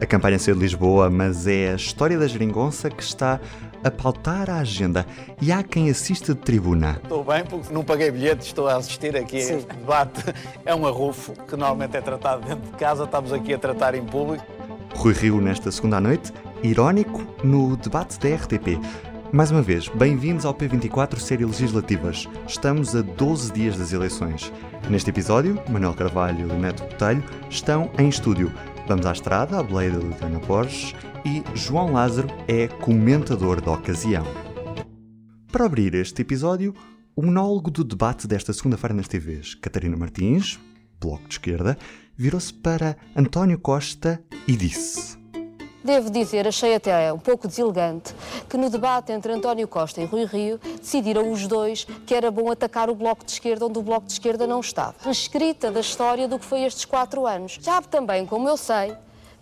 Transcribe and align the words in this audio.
A 0.00 0.06
campanha 0.06 0.38
saiu 0.38 0.54
de 0.54 0.60
Lisboa, 0.60 1.10
mas 1.10 1.48
é 1.48 1.72
a 1.72 1.74
história 1.74 2.16
da 2.16 2.28
geringonça 2.28 2.88
que 2.88 3.02
está 3.02 3.40
a 3.82 3.90
pautar 3.90 4.48
a 4.48 4.58
agenda 4.58 5.04
e 5.42 5.50
há 5.50 5.60
quem 5.62 5.90
assista 5.90 6.34
de 6.34 6.40
tribuna. 6.40 7.00
Estou 7.02 7.24
bem 7.24 7.44
porque 7.44 7.72
não 7.72 7.82
paguei 7.82 8.08
bilhete, 8.08 8.46
estou 8.46 8.68
a 8.68 8.76
assistir 8.76 9.16
aqui 9.16 9.36
a 9.36 9.40
este 9.40 9.74
debate. 9.74 10.22
É 10.64 10.72
um 10.72 10.86
arrufo 10.86 11.32
que 11.32 11.56
normalmente 11.56 11.96
é 11.96 12.00
tratado 12.00 12.46
dentro 12.46 12.70
de 12.70 12.76
casa, 12.76 13.04
estamos 13.04 13.32
aqui 13.32 13.52
a 13.52 13.58
tratar 13.58 13.96
em 13.96 14.04
público. 14.04 14.46
Rui 14.94 15.12
Rio 15.14 15.40
nesta 15.40 15.70
segunda 15.72 16.00
noite, 16.00 16.32
irónico 16.62 17.20
no 17.42 17.76
debate 17.76 18.20
da 18.20 18.36
RTP. 18.36 18.80
Mais 19.32 19.50
uma 19.50 19.62
vez, 19.62 19.88
bem-vindos 19.88 20.46
ao 20.46 20.54
P24 20.54 21.18
Série 21.18 21.44
Legislativas. 21.44 22.28
Estamos 22.46 22.94
a 22.94 23.02
12 23.02 23.52
dias 23.52 23.76
das 23.76 23.92
eleições. 23.92 24.52
Neste 24.88 25.10
episódio, 25.10 25.60
Manuel 25.68 25.94
Carvalho 25.94 26.48
e 26.48 26.52
Neto 26.52 26.84
Botelho 26.84 27.22
estão 27.50 27.90
em 27.98 28.08
estúdio. 28.08 28.52
Vamos 28.88 29.04
à 29.04 29.12
estrada, 29.12 29.58
à 29.58 29.62
boleia 29.62 29.90
da 29.90 29.98
Luciana 29.98 30.38
Borges 30.38 30.94
e 31.22 31.44
João 31.54 31.92
Lázaro 31.92 32.28
é 32.48 32.68
comentador 32.68 33.60
da 33.60 33.72
ocasião. 33.72 34.24
Para 35.52 35.66
abrir 35.66 35.94
este 35.94 36.22
episódio, 36.22 36.72
o 37.14 37.20
monólogo 37.20 37.70
do 37.70 37.84
debate 37.84 38.26
desta 38.26 38.50
segunda-feira 38.50 38.94
nas 38.94 39.06
TVs. 39.06 39.54
Catarina 39.56 39.94
Martins, 39.94 40.58
Bloco 40.98 41.28
de 41.28 41.34
Esquerda, 41.34 41.76
virou-se 42.16 42.54
para 42.54 42.96
António 43.14 43.58
Costa 43.58 44.24
e 44.46 44.56
disse: 44.56 45.17
Devo 45.82 46.10
dizer, 46.10 46.46
achei 46.46 46.74
até 46.74 47.12
um 47.12 47.18
pouco 47.18 47.46
deselegante 47.46 48.12
que 48.48 48.56
no 48.56 48.68
debate 48.68 49.12
entre 49.12 49.32
António 49.32 49.68
Costa 49.68 50.00
e 50.00 50.04
Rui 50.04 50.24
Rio 50.24 50.58
decidiram 50.80 51.30
os 51.30 51.46
dois 51.46 51.84
que 52.04 52.14
era 52.14 52.30
bom 52.30 52.50
atacar 52.50 52.90
o 52.90 52.94
Bloco 52.96 53.24
de 53.24 53.30
Esquerda 53.30 53.66
onde 53.66 53.78
o 53.78 53.82
Bloco 53.82 54.06
de 54.06 54.12
Esquerda 54.12 54.46
não 54.46 54.58
estava. 54.58 54.94
Reescrita 55.00 55.70
da 55.70 55.80
história 55.80 56.26
do 56.26 56.38
que 56.38 56.44
foi 56.44 56.62
estes 56.62 56.84
quatro 56.84 57.26
anos. 57.26 57.58
Sabe 57.62 57.86
também, 57.86 58.26
como 58.26 58.48
eu 58.48 58.56
sei, 58.56 58.92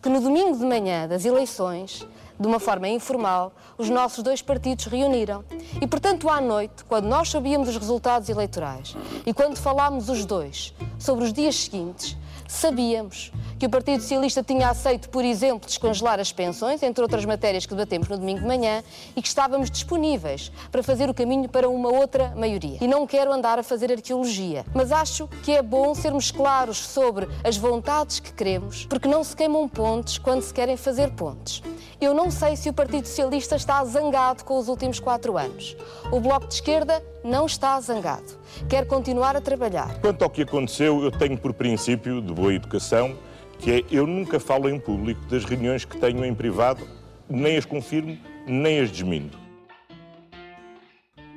que 0.03 0.11
no 0.11 0.21
domingo 0.21 0.59
de 0.59 0.65
manhã 0.65 1.09
das 1.09 1.25
eleições, 1.25 2.07
de 2.39 2.47
uma 2.47 2.61
forma 2.61 2.87
informal, 2.87 3.51
os 3.79 3.89
nossos 3.89 4.23
dois 4.23 4.43
partidos 4.43 4.85
reuniram. 4.85 5.43
E, 5.81 5.87
portanto, 5.87 6.29
à 6.29 6.39
noite, 6.39 6.85
quando 6.85 7.07
nós 7.07 7.31
sabíamos 7.31 7.69
os 7.69 7.77
resultados 7.77 8.29
eleitorais 8.29 8.95
e 9.25 9.33
quando 9.33 9.57
falámos 9.57 10.11
os 10.11 10.27
dois 10.27 10.75
sobre 10.99 11.25
os 11.25 11.33
dias 11.33 11.57
seguintes, 11.57 12.15
sabíamos 12.47 13.33
que 13.59 13.67
o 13.67 13.71
Partido 13.71 14.01
Socialista 14.01 14.43
tinha 14.43 14.69
aceito, 14.69 15.09
por 15.09 15.25
exemplo, 15.25 15.67
descongelar 15.67 16.21
as 16.21 16.33
pensões, 16.33 16.83
entre 16.83 17.03
outras 17.03 17.25
matérias 17.25 17.65
que 17.65 17.75
debatemos 17.75 18.09
no 18.09 18.19
domingo 18.19 18.41
de 18.41 18.47
manhã, 18.47 18.83
e 19.15 19.23
que 19.23 19.29
estávamos 19.29 19.71
disponíveis 19.71 20.53
para 20.71 20.83
fazer 20.83 21.09
o 21.09 21.15
caminho 21.15 21.49
para 21.49 21.69
uma 21.69 21.89
outra 21.89 22.35
maioria. 22.37 22.79
E 22.81 22.87
não 22.87 23.07
quero 23.07 23.33
andar 23.33 23.59
a 23.59 23.63
fazer 23.63 23.91
arqueologia, 23.91 24.65
mas 24.75 24.93
acho 24.93 25.29
que 25.43 25.53
é 25.53 25.63
bom 25.63 25.95
sermos 25.95 26.31
claros 26.31 26.79
sobre 26.79 27.27
as 27.43 27.57
vontades 27.57 28.21
que 28.21 28.33
queremos, 28.33 28.85
porque 28.87 29.09
não 29.09 29.25
se 29.25 29.35
queimam 29.35 29.69
pontes 29.69 30.19
quando 30.19 30.43
se 30.43 30.53
querem 30.53 30.77
fazer 30.77 31.13
pontes. 31.13 31.63
Eu 31.99 32.13
não 32.13 32.31
sei 32.31 32.57
se 32.57 32.69
o 32.69 32.75
Partido 32.75 33.07
Socialista 33.07 33.57
está 33.57 33.83
zangado 33.85 34.45
com 34.45 34.59
os 34.59 34.69
últimos 34.69 35.01
quatro 35.01 35.39
anos. 35.39 35.75
O 36.13 36.21
Bloco 36.21 36.47
de 36.47 36.55
Esquerda 36.55 37.03
não 37.25 37.47
está 37.47 37.81
zangado. 37.81 38.39
Quer 38.69 38.87
continuar 38.87 39.35
a 39.35 39.41
trabalhar. 39.41 39.99
Quanto 40.01 40.23
ao 40.23 40.29
que 40.29 40.43
aconteceu, 40.43 41.03
eu 41.03 41.11
tenho 41.11 41.39
por 41.39 41.55
princípio 41.55 42.21
de 42.21 42.35
boa 42.35 42.53
educação 42.53 43.17
que 43.59 43.71
é 43.71 43.85
eu 43.91 44.07
nunca 44.07 44.39
falo 44.39 44.69
em 44.69 44.79
público 44.79 45.21
das 45.27 45.45
reuniões 45.45 45.85
que 45.85 45.99
tenho 45.99 46.25
em 46.25 46.35
privado, 46.35 46.87
nem 47.29 47.57
as 47.57 47.65
confirmo, 47.65 48.19
nem 48.47 48.81
as 48.81 48.91
desminto. 48.91 49.39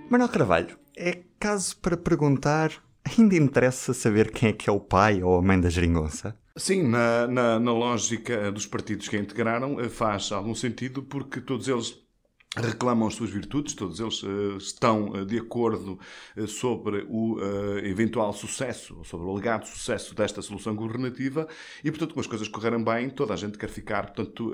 Manuel 0.10 0.30
Carvalho, 0.30 0.78
é 0.96 1.20
caso 1.40 1.78
para 1.78 1.96
perguntar, 1.96 2.72
ainda 3.04 3.36
interessa 3.36 3.94
saber 3.94 4.32
quem 4.32 4.50
é 4.50 4.54
que 4.54 4.70
é 4.70 4.74
o 4.74 4.80
pai 4.80 5.22
ou 5.22 5.38
a 5.38 5.42
mãe 5.42 5.60
da 5.60 5.70
geringonça? 5.70 6.36
Sim, 6.58 6.84
na, 6.84 7.28
na, 7.28 7.60
na 7.60 7.72
lógica 7.72 8.52
dos 8.52 8.66
partidos 8.66 9.08
que 9.08 9.16
a 9.16 9.20
integraram 9.20 9.80
eh, 9.80 9.88
faz 9.88 10.32
algum 10.32 10.54
sentido 10.54 11.02
porque 11.02 11.40
todos 11.40 11.68
eles 11.68 11.98
reclamam 12.58 13.08
as 13.08 13.14
suas 13.14 13.30
virtudes, 13.30 13.76
todos 13.76 14.00
eles 14.00 14.24
uh, 14.24 14.58
estão 14.58 15.10
uh, 15.10 15.26
de 15.26 15.38
acordo 15.38 16.00
uh, 16.36 16.48
sobre 16.48 17.06
o 17.08 17.40
eventual 17.84 18.34
sucesso, 18.34 19.00
sobre 19.04 19.26
o 19.28 19.30
alegado 19.30 19.68
sucesso 19.68 20.16
desta 20.16 20.42
solução 20.42 20.76
governativa 20.76 21.48
e, 21.84 21.92
portanto, 21.92 22.14
com 22.14 22.20
as 22.20 22.28
coisas 22.28 22.48
correrem 22.48 22.84
bem, 22.84 23.10
toda 23.10 23.34
a 23.34 23.38
gente 23.38 23.58
quer 23.58 23.70
ficar, 23.70 24.08
portanto, 24.08 24.52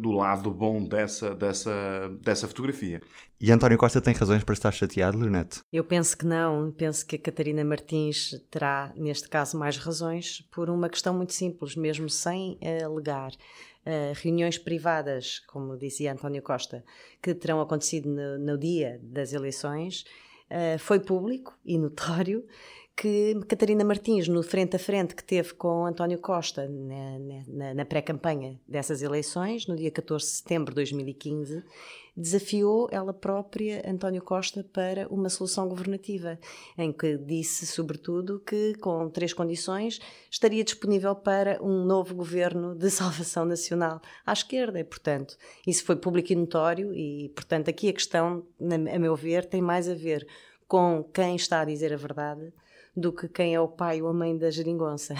do 0.00 0.10
lado 0.10 0.50
bom 0.50 0.84
dessa, 0.84 1.34
dessa, 1.34 2.10
dessa 2.20 2.48
fotografia. 2.48 3.00
E 3.40 3.50
António 3.50 3.78
Costa 3.78 4.00
tem 4.00 4.14
razões 4.14 4.42
para 4.42 4.52
estar 4.52 4.72
chateado, 4.72 5.18
Leonete? 5.18 5.60
Eu 5.72 5.84
penso 5.84 6.16
que 6.16 6.24
não. 6.24 6.70
Penso 6.72 7.06
que 7.06 7.16
a 7.16 7.18
Catarina 7.18 7.64
Martins 7.64 8.30
terá, 8.50 8.92
neste 8.96 9.28
caso, 9.28 9.58
mais 9.58 9.76
razões 9.76 10.42
por 10.50 10.70
uma 10.70 10.88
questão 10.88 11.14
muito 11.14 11.32
simples, 11.32 11.76
mesmo 11.76 12.08
sem 12.08 12.58
alegar. 12.84 13.32
Uh, 13.86 14.14
reuniões 14.22 14.56
privadas, 14.56 15.40
como 15.40 15.76
dizia 15.76 16.12
António 16.12 16.40
Costa, 16.40 16.82
que 17.22 17.34
terão 17.34 17.60
acontecido 17.60 18.08
no, 18.08 18.38
no 18.38 18.58
dia 18.58 18.98
das 19.02 19.34
eleições, 19.34 20.06
uh, 20.50 20.78
foi 20.78 20.98
público 21.00 21.54
e 21.64 21.76
notório 21.76 22.46
que 22.96 23.34
Catarina 23.48 23.84
Martins, 23.84 24.28
no 24.28 24.42
frente 24.42 24.76
a 24.76 24.78
frente 24.78 25.14
que 25.14 25.24
teve 25.24 25.52
com 25.54 25.84
António 25.84 26.18
Costa 26.18 26.68
na, 26.68 27.18
na, 27.48 27.74
na 27.74 27.84
pré-campanha 27.84 28.60
dessas 28.68 29.02
eleições, 29.02 29.66
no 29.66 29.74
dia 29.74 29.90
14 29.90 30.24
de 30.24 30.30
setembro 30.30 30.70
de 30.70 30.76
2015, 30.76 31.64
desafiou 32.16 32.88
ela 32.92 33.12
própria 33.12 33.82
António 33.90 34.22
Costa 34.22 34.64
para 34.72 35.08
uma 35.08 35.28
solução 35.28 35.68
governativa, 35.68 36.38
em 36.78 36.92
que 36.92 37.18
disse, 37.18 37.66
sobretudo, 37.66 38.38
que 38.38 38.74
com 38.76 39.10
três 39.10 39.32
condições 39.32 39.98
estaria 40.30 40.62
disponível 40.62 41.16
para 41.16 41.60
um 41.60 41.84
novo 41.84 42.14
governo 42.14 42.76
de 42.76 42.88
salvação 42.90 43.44
nacional 43.44 44.00
à 44.24 44.32
esquerda. 44.32 44.78
E, 44.78 44.84
portanto, 44.84 45.36
isso 45.66 45.84
foi 45.84 45.96
público 45.96 46.32
e 46.32 46.36
notório, 46.36 46.94
e, 46.94 47.28
portanto, 47.34 47.68
aqui 47.68 47.88
a 47.88 47.92
questão, 47.92 48.46
a 48.60 48.98
meu 48.98 49.16
ver, 49.16 49.46
tem 49.46 49.60
mais 49.60 49.88
a 49.88 49.94
ver 49.94 50.24
com 50.68 51.02
quem 51.12 51.34
está 51.34 51.60
a 51.60 51.64
dizer 51.64 51.92
a 51.92 51.96
verdade 51.96 52.52
do 52.96 53.12
que 53.12 53.28
quem 53.28 53.54
é 53.54 53.60
o 53.60 53.68
pai 53.68 54.00
ou 54.00 54.08
a 54.08 54.12
mãe 54.12 54.36
da 54.36 54.50
geringonça. 54.50 55.14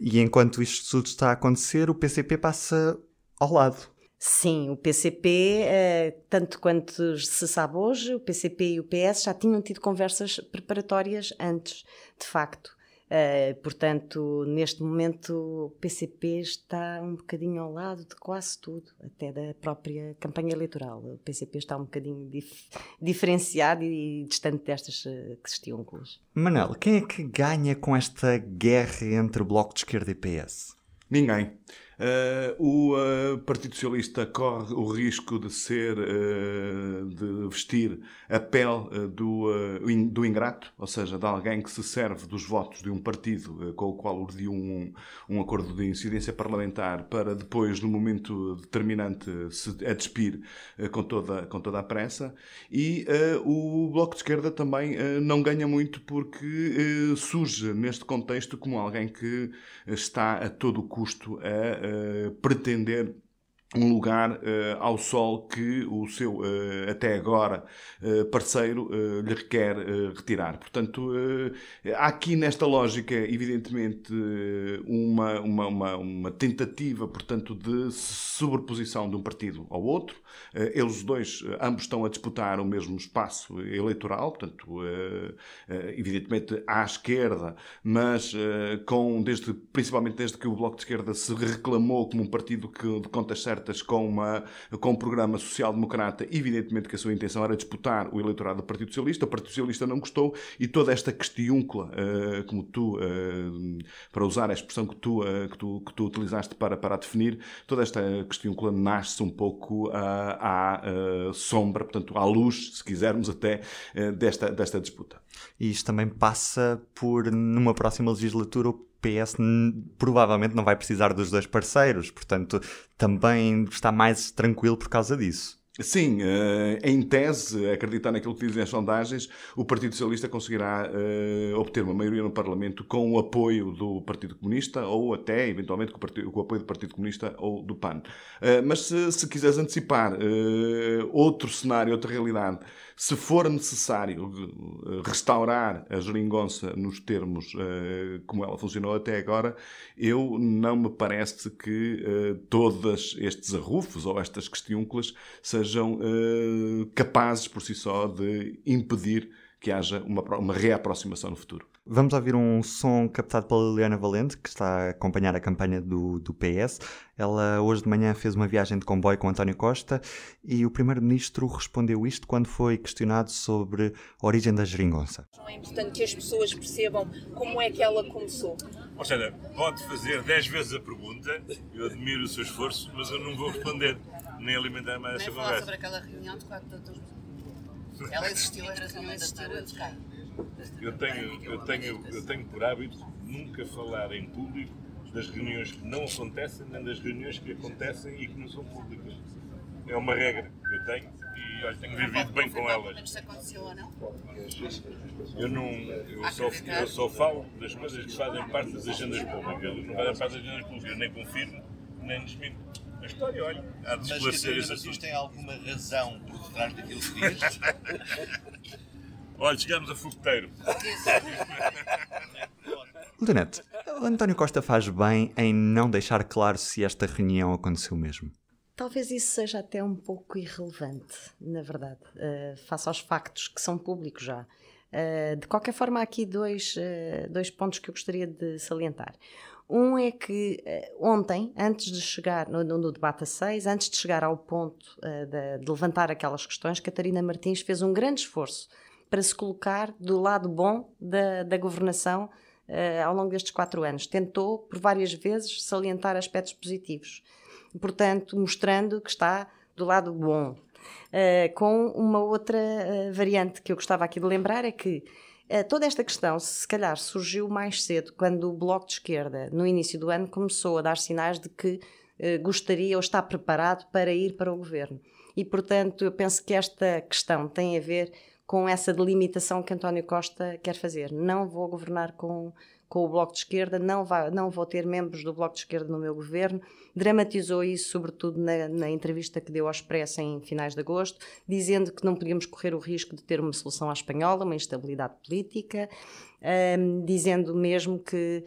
E 0.00 0.20
enquanto 0.20 0.62
isto 0.62 0.90
tudo 0.90 1.06
está 1.06 1.30
a 1.30 1.32
acontecer, 1.32 1.90
o 1.90 1.94
PCP 1.94 2.38
passa 2.38 2.98
ao 3.38 3.52
lado. 3.52 3.88
Sim, 4.18 4.70
o 4.70 4.76
PCP, 4.76 5.28
eh, 5.62 6.16
tanto 6.28 6.58
quanto 6.58 7.16
se 7.18 7.46
sabe 7.46 7.76
hoje, 7.76 8.14
o 8.14 8.20
PCP 8.20 8.74
e 8.74 8.80
o 8.80 8.84
PS 8.84 9.22
já 9.22 9.34
tinham 9.34 9.62
tido 9.62 9.80
conversas 9.80 10.40
preparatórias 10.40 11.32
antes, 11.38 11.84
de 12.18 12.26
facto. 12.26 12.77
Uh, 13.08 13.54
portanto, 13.62 14.44
neste 14.46 14.82
momento, 14.82 15.32
o 15.32 15.70
PCP 15.80 16.40
está 16.40 17.00
um 17.02 17.16
bocadinho 17.16 17.62
ao 17.62 17.72
lado 17.72 18.04
de 18.04 18.14
quase 18.16 18.58
tudo, 18.58 18.90
até 19.02 19.32
da 19.32 19.54
própria 19.54 20.14
campanha 20.20 20.52
eleitoral. 20.52 20.98
O 20.98 21.18
PCP 21.24 21.58
está 21.58 21.76
um 21.76 21.84
bocadinho 21.84 22.28
dif 22.28 22.68
diferenciado 23.00 23.82
e 23.84 24.24
distante 24.28 24.64
destas 24.64 25.04
uh, 25.04 25.36
questões. 25.42 25.68
Manel, 26.34 26.74
quem 26.74 26.96
é 26.96 27.00
que 27.00 27.22
ganha 27.24 27.74
com 27.74 27.96
esta 27.96 28.38
guerra 28.38 29.06
entre 29.06 29.42
o 29.42 29.44
Bloco 29.44 29.74
de 29.74 29.80
Esquerda 29.80 30.10
e 30.10 30.14
PS? 30.14 30.76
Ninguém. 31.10 31.52
Uh, 31.98 32.54
o 32.62 32.94
uh, 32.94 33.38
Partido 33.38 33.74
Socialista 33.74 34.24
corre 34.24 34.72
o 34.72 34.86
risco 34.86 35.36
de 35.36 35.52
ser, 35.52 35.98
uh, 35.98 37.08
de 37.08 37.48
vestir 37.48 37.98
a 38.28 38.38
pele 38.38 39.08
do, 39.12 39.48
do 40.10 40.24
ingrato, 40.24 40.72
ou 40.78 40.86
seja, 40.86 41.18
de 41.18 41.26
alguém 41.26 41.60
que 41.60 41.70
se 41.70 41.82
serve 41.82 42.26
dos 42.26 42.44
votos 42.44 42.82
de 42.82 42.90
um 42.90 42.98
partido 42.98 43.74
com 43.74 43.86
o 43.86 43.94
qual 43.94 44.20
urdiu 44.20 44.52
um, 44.52 44.92
um 45.28 45.40
acordo 45.40 45.74
de 45.74 45.86
incidência 45.86 46.32
parlamentar 46.32 47.04
para 47.04 47.34
depois, 47.34 47.80
no 47.80 47.88
momento 47.88 48.54
determinante, 48.56 49.28
se 49.50 49.70
a 49.84 49.92
despir 49.92 50.40
com, 50.92 51.02
toda, 51.02 51.46
com 51.46 51.58
toda 51.60 51.78
a 51.78 51.82
pressa. 51.82 52.34
E 52.70 53.06
o 53.44 53.88
Bloco 53.90 54.12
de 54.12 54.18
Esquerda 54.18 54.50
também 54.50 54.96
não 55.20 55.42
ganha 55.42 55.66
muito 55.66 56.00
porque 56.02 57.14
surge 57.16 57.72
neste 57.72 58.04
contexto 58.04 58.58
como 58.58 58.78
alguém 58.78 59.08
que 59.08 59.50
está 59.86 60.34
a 60.34 60.50
todo 60.50 60.82
custo 60.82 61.40
a 61.42 61.87
pretender 62.40 63.14
um 63.76 63.92
lugar 63.92 64.32
uh, 64.32 64.40
ao 64.80 64.96
sol 64.96 65.46
que 65.46 65.84
o 65.90 66.06
seu, 66.08 66.38
uh, 66.38 66.90
até 66.90 67.14
agora, 67.14 67.64
uh, 68.02 68.24
parceiro 68.26 68.88
lhe 69.22 69.34
requer 69.34 69.76
retirar. 70.14 70.58
Portanto, 70.58 71.10
há 71.96 72.06
aqui 72.06 72.36
nesta 72.36 72.66
lógica, 72.66 73.14
evidentemente, 73.14 74.12
uma, 74.86 75.40
uma, 75.40 75.66
uma, 75.66 75.96
uma, 75.96 76.30
tentativa, 76.30 77.06
portanto, 77.06 77.54
de 77.54 77.92
sobreposição 77.92 79.08
de 79.08 79.16
um 79.16 79.22
partido 79.22 79.66
ao 79.70 79.82
outro. 79.82 80.16
eles 80.54 81.02
dois, 81.02 81.44
ambos 81.60 81.82
estão 81.82 82.04
a 82.04 82.08
disputar 82.08 82.60
o 82.60 82.64
mesmo 82.64 82.96
espaço 82.96 83.60
eleitoral, 83.60 84.32
portanto, 84.32 84.78
evidentemente 85.96 86.62
à 86.66 86.84
esquerda, 86.84 87.56
mas 87.82 88.32
com, 88.86 89.22
desde, 89.22 89.52
principalmente 89.52 90.16
desde 90.16 90.38
que 90.38 90.48
o 90.48 90.54
Bloco 90.54 90.76
de 90.76 90.82
Esquerda 90.82 91.14
se 91.14 91.34
reclamou 91.34 92.08
como 92.08 92.22
um 92.22 92.26
partido 92.26 92.68
que, 92.68 93.00
de 93.00 93.08
contas 93.08 93.42
certas 93.42 93.57
certas 93.58 93.82
com, 93.82 94.08
uma, 94.08 94.44
com 94.80 94.90
um 94.90 94.96
programa 94.96 95.36
social-democrata, 95.38 96.26
evidentemente 96.30 96.88
que 96.88 96.94
a 96.94 96.98
sua 96.98 97.12
intenção 97.12 97.44
era 97.44 97.56
disputar 97.56 98.08
o 98.14 98.20
eleitorado 98.20 98.58
do 98.58 98.62
Partido 98.62 98.88
Socialista. 98.88 99.24
O 99.24 99.28
Partido 99.28 99.48
Socialista 99.48 99.86
não 99.86 99.98
gostou 99.98 100.34
e 100.58 100.66
toda 100.68 100.92
esta 100.92 101.12
questiúncula, 101.12 101.86
uh, 101.86 102.44
como 102.44 102.62
tu, 102.62 102.96
uh, 102.96 103.78
para 104.12 104.24
usar 104.24 104.50
a 104.50 104.54
expressão 104.54 104.86
que 104.86 104.96
tu, 104.96 105.22
uh, 105.22 105.48
que 105.50 105.58
tu, 105.58 105.82
que 105.84 105.92
tu 105.92 106.06
utilizaste 106.06 106.54
para, 106.54 106.76
para 106.76 106.96
definir, 106.96 107.38
toda 107.66 107.82
esta 107.82 108.00
questiúncula 108.28 108.70
nasce 108.72 109.22
um 109.22 109.30
pouco 109.30 109.90
à 109.92 110.82
sombra, 111.32 111.84
portanto, 111.84 112.16
à 112.16 112.24
luz, 112.24 112.76
se 112.76 112.84
quisermos 112.84 113.28
até, 113.28 113.60
desta, 114.16 114.50
desta 114.50 114.80
disputa. 114.80 115.20
E 115.58 115.70
isto 115.70 115.86
também 115.86 116.08
passa 116.08 116.80
por, 116.94 117.30
numa 117.30 117.74
próxima 117.74 118.10
legislatura, 118.10 118.72
PS 119.00 119.36
provavelmente 119.96 120.54
não 120.54 120.64
vai 120.64 120.76
precisar 120.76 121.12
dos 121.12 121.30
dois 121.30 121.46
parceiros, 121.46 122.10
portanto 122.10 122.60
também 122.96 123.64
está 123.64 123.92
mais 123.92 124.30
tranquilo 124.30 124.76
por 124.76 124.88
causa 124.88 125.16
disso. 125.16 125.58
Sim, 125.80 126.18
eh, 126.22 126.80
em 126.82 127.00
tese, 127.02 127.70
acreditar 127.70 128.10
naquilo 128.10 128.34
que 128.34 128.44
dizem 128.44 128.64
as 128.64 128.68
sondagens, 128.68 129.28
o 129.54 129.64
Partido 129.64 129.92
Socialista 129.92 130.28
conseguirá 130.28 130.90
eh, 130.92 131.54
obter 131.54 131.84
uma 131.84 131.94
maioria 131.94 132.20
no 132.20 132.32
Parlamento 132.32 132.82
com 132.82 133.12
o 133.12 133.18
apoio 133.18 133.70
do 133.70 134.02
Partido 134.02 134.34
Comunista 134.34 134.84
ou 134.84 135.14
até, 135.14 135.48
eventualmente, 135.48 135.92
com 135.92 136.00
o, 136.00 136.40
apoio 136.40 136.60
do 136.60 136.66
Partido 136.66 136.96
Comunista 136.96 137.32
ou 137.38 137.62
do 137.62 137.76
PAN. 137.76 138.02
Eh, 138.40 138.60
mas 138.60 138.86
se, 138.86 139.12
se 139.12 139.28
quiseres 139.28 139.56
antecipar 139.56 140.18
outro 141.12 141.48
cenário, 141.48 141.92
outra 141.92 142.10
realidade, 142.10 142.58
se 142.96 143.14
for 143.14 143.48
necessário 143.48 144.32
restaurar 145.04 145.86
a 145.88 146.00
geringonça 146.00 146.74
nos 146.74 146.98
termos 146.98 147.52
como 148.26 148.44
ela 148.44 148.58
funcionou 148.58 148.94
até 148.94 149.18
agora, 149.18 149.56
eu 149.96 150.36
não 150.40 150.74
me 150.74 150.90
parece 150.90 151.50
que 151.50 152.36
todos 152.50 153.16
estes 153.20 153.54
arrufos 153.54 154.04
ou 154.04 154.20
estas 154.20 154.48
questiúnculas 154.48 155.14
sejam 155.40 155.67
sejam 155.68 155.94
uh, 155.94 156.86
capazes 156.94 157.46
por 157.46 157.60
si 157.60 157.74
só 157.74 158.06
de 158.06 158.58
impedir 158.66 159.30
que 159.60 159.70
haja 159.70 160.02
uma, 160.04 160.22
uma 160.36 160.54
reaproximação 160.54 161.30
no 161.30 161.36
futuro. 161.36 161.66
Vamos 161.90 162.12
ouvir 162.12 162.34
um 162.34 162.62
som 162.62 163.08
captado 163.08 163.46
pela 163.46 163.70
Liliana 163.70 163.96
Valente, 163.96 164.36
que 164.36 164.48
está 164.48 164.66
a 164.66 164.90
acompanhar 164.90 165.34
a 165.34 165.40
campanha 165.40 165.80
do, 165.80 166.18
do 166.18 166.34
PS. 166.34 166.80
Ela 167.16 167.62
hoje 167.62 167.82
de 167.82 167.88
manhã 167.88 168.14
fez 168.14 168.34
uma 168.34 168.46
viagem 168.46 168.78
de 168.78 168.84
comboio 168.84 169.16
com 169.16 169.26
António 169.26 169.56
Costa 169.56 170.00
e 170.44 170.66
o 170.66 170.70
Primeiro-Ministro 170.70 171.46
respondeu 171.46 172.06
isto 172.06 172.26
quando 172.26 172.46
foi 172.46 172.76
questionado 172.76 173.30
sobre 173.30 173.94
a 174.22 174.26
origem 174.26 174.54
da 174.54 174.66
geringonça. 174.66 175.26
É 175.48 175.54
importante 175.54 175.92
que 175.92 176.04
as 176.04 176.14
pessoas 176.14 176.52
percebam 176.52 177.10
como 177.34 177.60
é 177.60 177.70
que 177.70 177.82
ela 177.82 178.04
começou. 178.04 178.54
Ou 178.96 179.04
seja, 179.04 179.32
pode 179.56 179.82
fazer 179.84 180.22
10 180.22 180.46
vezes 180.46 180.74
a 180.74 180.80
pergunta, 180.80 181.42
eu 181.72 181.86
admiro 181.86 182.22
o 182.22 182.28
seu 182.28 182.42
esforço, 182.42 182.92
mas 182.94 183.10
eu 183.10 183.18
não 183.18 183.34
vou 183.34 183.50
responder 183.50 183.96
nem 184.40 184.56
alimentar 184.56 184.98
mais 184.98 185.20
essa 185.20 185.30
conversa. 185.30 185.58
sobre 185.60 185.74
aquela 185.74 186.00
reunião 186.00 186.38
de 186.38 186.44
quatro 186.44 186.68
doutores. 186.68 187.02
Ela 188.10 188.30
existiu, 188.30 188.64
ela 188.64 189.02
não 189.02 189.12
existiu, 189.12 189.44
eu 189.44 189.66
eu 190.80 190.96
tenho, 190.96 191.44
eu, 191.44 191.58
tenho, 191.64 192.06
eu 192.06 192.26
tenho 192.26 192.44
por 192.46 192.62
hábito 192.62 193.04
nunca 193.24 193.66
falar 193.66 194.12
em 194.14 194.26
público 194.26 194.72
das 195.12 195.28
reuniões 195.30 195.72
que 195.72 195.84
não 195.84 196.04
acontecem, 196.04 196.66
nem 196.70 196.84
das 196.84 197.00
reuniões 197.00 197.38
que 197.38 197.52
acontecem 197.52 198.14
e 198.22 198.28
que 198.28 198.38
não 198.38 198.48
são 198.48 198.64
públicas. 198.64 199.14
É 199.86 199.96
uma 199.96 200.14
regra 200.14 200.50
que 200.68 200.74
eu 200.74 200.84
tenho 200.84 201.10
e 201.36 201.64
olha, 201.64 201.76
tenho 201.76 201.96
vivido 201.96 202.32
bem 202.32 202.50
com 202.50 202.70
elas. 202.70 203.10
Se 203.10 203.18
aconteceu 203.18 203.62
ou 203.62 203.74
não? 203.74 203.92
Eu, 205.36 205.48
não 205.48 205.66
eu, 205.66 206.30
só, 206.30 206.48
eu 206.48 206.86
só 206.86 207.08
falo 207.08 207.46
das 207.58 207.74
coisas 207.74 208.04
que 208.04 208.16
fazem 208.16 208.48
parte 208.48 208.72
das 208.72 208.86
agendas 208.86 209.22
públicas. 209.24 209.86
Não 209.86 209.94
fazem 209.94 210.18
parte 210.18 210.18
das 210.18 210.34
agendas 210.34 210.62
públicas. 210.62 210.90
Eu 210.90 210.98
nem 210.98 211.12
confirmo, 211.12 211.64
nem 212.02 212.24
desminto 212.24 212.87
história, 213.06 213.44
olha, 213.44 213.64
há 213.84 213.96
de 213.96 214.12
esclarecer 214.12 214.58
esse 214.58 214.72
assunto. 214.72 214.98
tem 214.98 215.12
alguma 215.12 215.54
razão 215.54 216.20
por 216.20 216.38
detrás 216.48 216.72
daquilo 216.74 217.00
que 217.00 217.30
diz? 217.30 217.60
olha, 219.38 219.58
chegamos 219.58 219.90
a 219.90 219.94
fogueteiro. 219.94 220.50
Leonete, 223.20 223.62
António 224.00 224.36
Costa 224.36 224.62
faz 224.62 224.88
bem 224.88 225.32
em 225.36 225.52
não 225.52 225.90
deixar 225.90 226.22
claro 226.22 226.56
se 226.56 226.84
esta 226.84 227.04
reunião 227.04 227.52
aconteceu 227.52 227.96
mesmo. 227.96 228.30
Talvez 228.76 229.10
isso 229.10 229.32
seja 229.32 229.58
até 229.58 229.82
um 229.82 229.96
pouco 229.96 230.38
irrelevante, 230.38 231.16
na 231.40 231.62
verdade, 231.62 231.98
uh, 232.14 232.56
face 232.68 232.88
aos 232.88 233.00
factos 233.00 233.48
que 233.48 233.60
são 233.60 233.76
públicos 233.76 234.22
já. 234.22 234.46
Uh, 234.92 235.34
de 235.36 235.48
qualquer 235.48 235.72
forma, 235.72 235.98
há 235.98 236.04
aqui 236.04 236.24
dois, 236.24 236.76
uh, 236.76 237.28
dois 237.28 237.50
pontos 237.50 237.80
que 237.80 237.90
eu 237.90 237.92
gostaria 237.92 238.24
de 238.24 238.56
salientar. 238.60 239.16
Um 239.68 239.98
é 239.98 240.10
que 240.10 240.64
uh, 240.66 241.06
ontem, 241.06 241.52
antes 241.56 241.92
de 241.92 242.00
chegar 242.00 242.48
no, 242.48 242.64
no, 242.64 242.90
debate 242.90 243.24
a 243.24 243.26
seis, 243.26 243.66
antes 243.66 243.90
de 243.90 243.96
chegar 243.98 244.24
ao 244.24 244.34
ponto 244.34 244.96
uh, 244.98 245.26
de, 245.26 245.58
de, 245.58 245.70
levantar 245.70 246.10
aquelas 246.10 246.46
questões, 246.46 246.80
Catarina 246.80 247.22
Martins 247.22 247.60
fez 247.60 247.82
um 247.82 247.92
grande 247.92 248.22
esforço 248.22 248.68
para 249.10 249.20
se 249.20 249.34
colocar 249.34 249.92
do 250.00 250.18
lado 250.18 250.48
bom 250.48 250.90
da, 250.98 251.42
da 251.42 251.58
governação 251.58 252.30
uh, 252.66 253.04
ao 253.04 253.14
longo 253.14 253.28
destes 253.28 253.50
quatro 253.50 253.84
anos. 253.84 254.06
Tentou, 254.06 254.60
por 254.60 254.78
várias 254.78 255.12
vezes, 255.12 255.62
salientar 255.62 256.16
aspectos 256.16 256.54
positivos. 256.54 257.22
Portanto, 257.78 258.38
mostrando 258.38 259.02
que 259.02 259.10
está 259.10 259.48
do 259.76 259.84
lado 259.84 260.12
bom. 260.12 260.56
com 261.54 261.88
uma 261.88 262.18
outra 262.18 262.58
variante 263.12 263.60
que 263.60 263.70
eu 263.70 263.76
gostava 263.76 264.04
aqui 264.04 264.18
de 264.18 264.26
lembrar 264.26 264.64
é 264.64 264.72
que 264.72 265.04
eh, 265.06 265.10
toda 265.68 265.86
esta 265.86 266.04
questão, 266.04 266.38
se 266.38 266.68
calhar, 266.68 266.96
surgiu 266.96 267.48
mais 267.48 267.82
cedo, 267.82 268.12
quando 268.12 268.50
o 268.50 268.52
Bloco 268.52 268.86
de 268.86 268.94
Esquerda, 268.94 269.48
no 269.50 269.66
início 269.66 269.98
do 269.98 270.10
ano, 270.10 270.28
começou 270.28 270.78
a 270.78 270.82
dar 270.82 270.98
sinais 270.98 271.38
de 271.38 271.48
que 271.48 271.80
eh, 272.18 272.38
gostaria 272.38 272.96
ou 272.96 273.00
está 273.00 273.22
preparado 273.22 273.86
para 273.90 274.12
ir 274.12 274.36
para 274.36 274.52
o 274.52 274.56
governo. 274.56 275.00
E, 275.36 275.44
portanto, 275.44 276.04
eu 276.04 276.12
penso 276.12 276.44
que 276.44 276.52
esta 276.52 277.00
questão 277.00 277.48
tem 277.48 277.78
a 277.78 277.80
ver 277.80 278.12
com 278.46 278.68
essa 278.68 278.92
delimitação 278.92 279.62
que 279.62 279.72
António 279.72 280.02
Costa 280.02 280.58
quer 280.62 280.74
fazer. 280.74 281.12
Não 281.12 281.48
vou 281.48 281.68
governar 281.68 282.12
com 282.12 282.52
com 282.88 283.04
o 283.04 283.08
Bloco 283.08 283.32
de 283.32 283.40
Esquerda, 283.40 283.78
não, 283.78 284.04
vai, 284.04 284.30
não 284.30 284.50
vou 284.50 284.64
ter 284.64 284.86
membros 284.86 285.22
do 285.22 285.32
Bloco 285.32 285.54
de 285.54 285.60
Esquerda 285.60 285.92
no 285.92 285.98
meu 285.98 286.14
governo. 286.14 286.60
Dramatizou 286.96 287.62
isso, 287.62 287.90
sobretudo 287.90 288.40
na, 288.40 288.68
na, 288.68 288.90
entrevista 288.90 289.40
que 289.40 289.52
deu 289.52 289.66
ao 289.66 289.70
Expresso 289.70 290.20
em 290.20 290.40
finais 290.40 290.74
de 290.74 290.80
agosto, 290.80 291.18
dizendo 291.46 291.92
que 291.92 292.04
não 292.04 292.14
podíamos 292.14 292.46
correr 292.46 292.74
o 292.74 292.78
risco 292.78 293.14
de 293.14 293.22
ter 293.22 293.40
uma 293.40 293.52
solução 293.52 293.90
à 293.90 293.92
espanhola, 293.92 294.44
uma 294.44 294.56
instabilidade 294.56 295.14
política, 295.26 295.88
um, 296.78 297.04
dizendo 297.04 297.54
mesmo 297.54 297.98
que, 297.98 298.44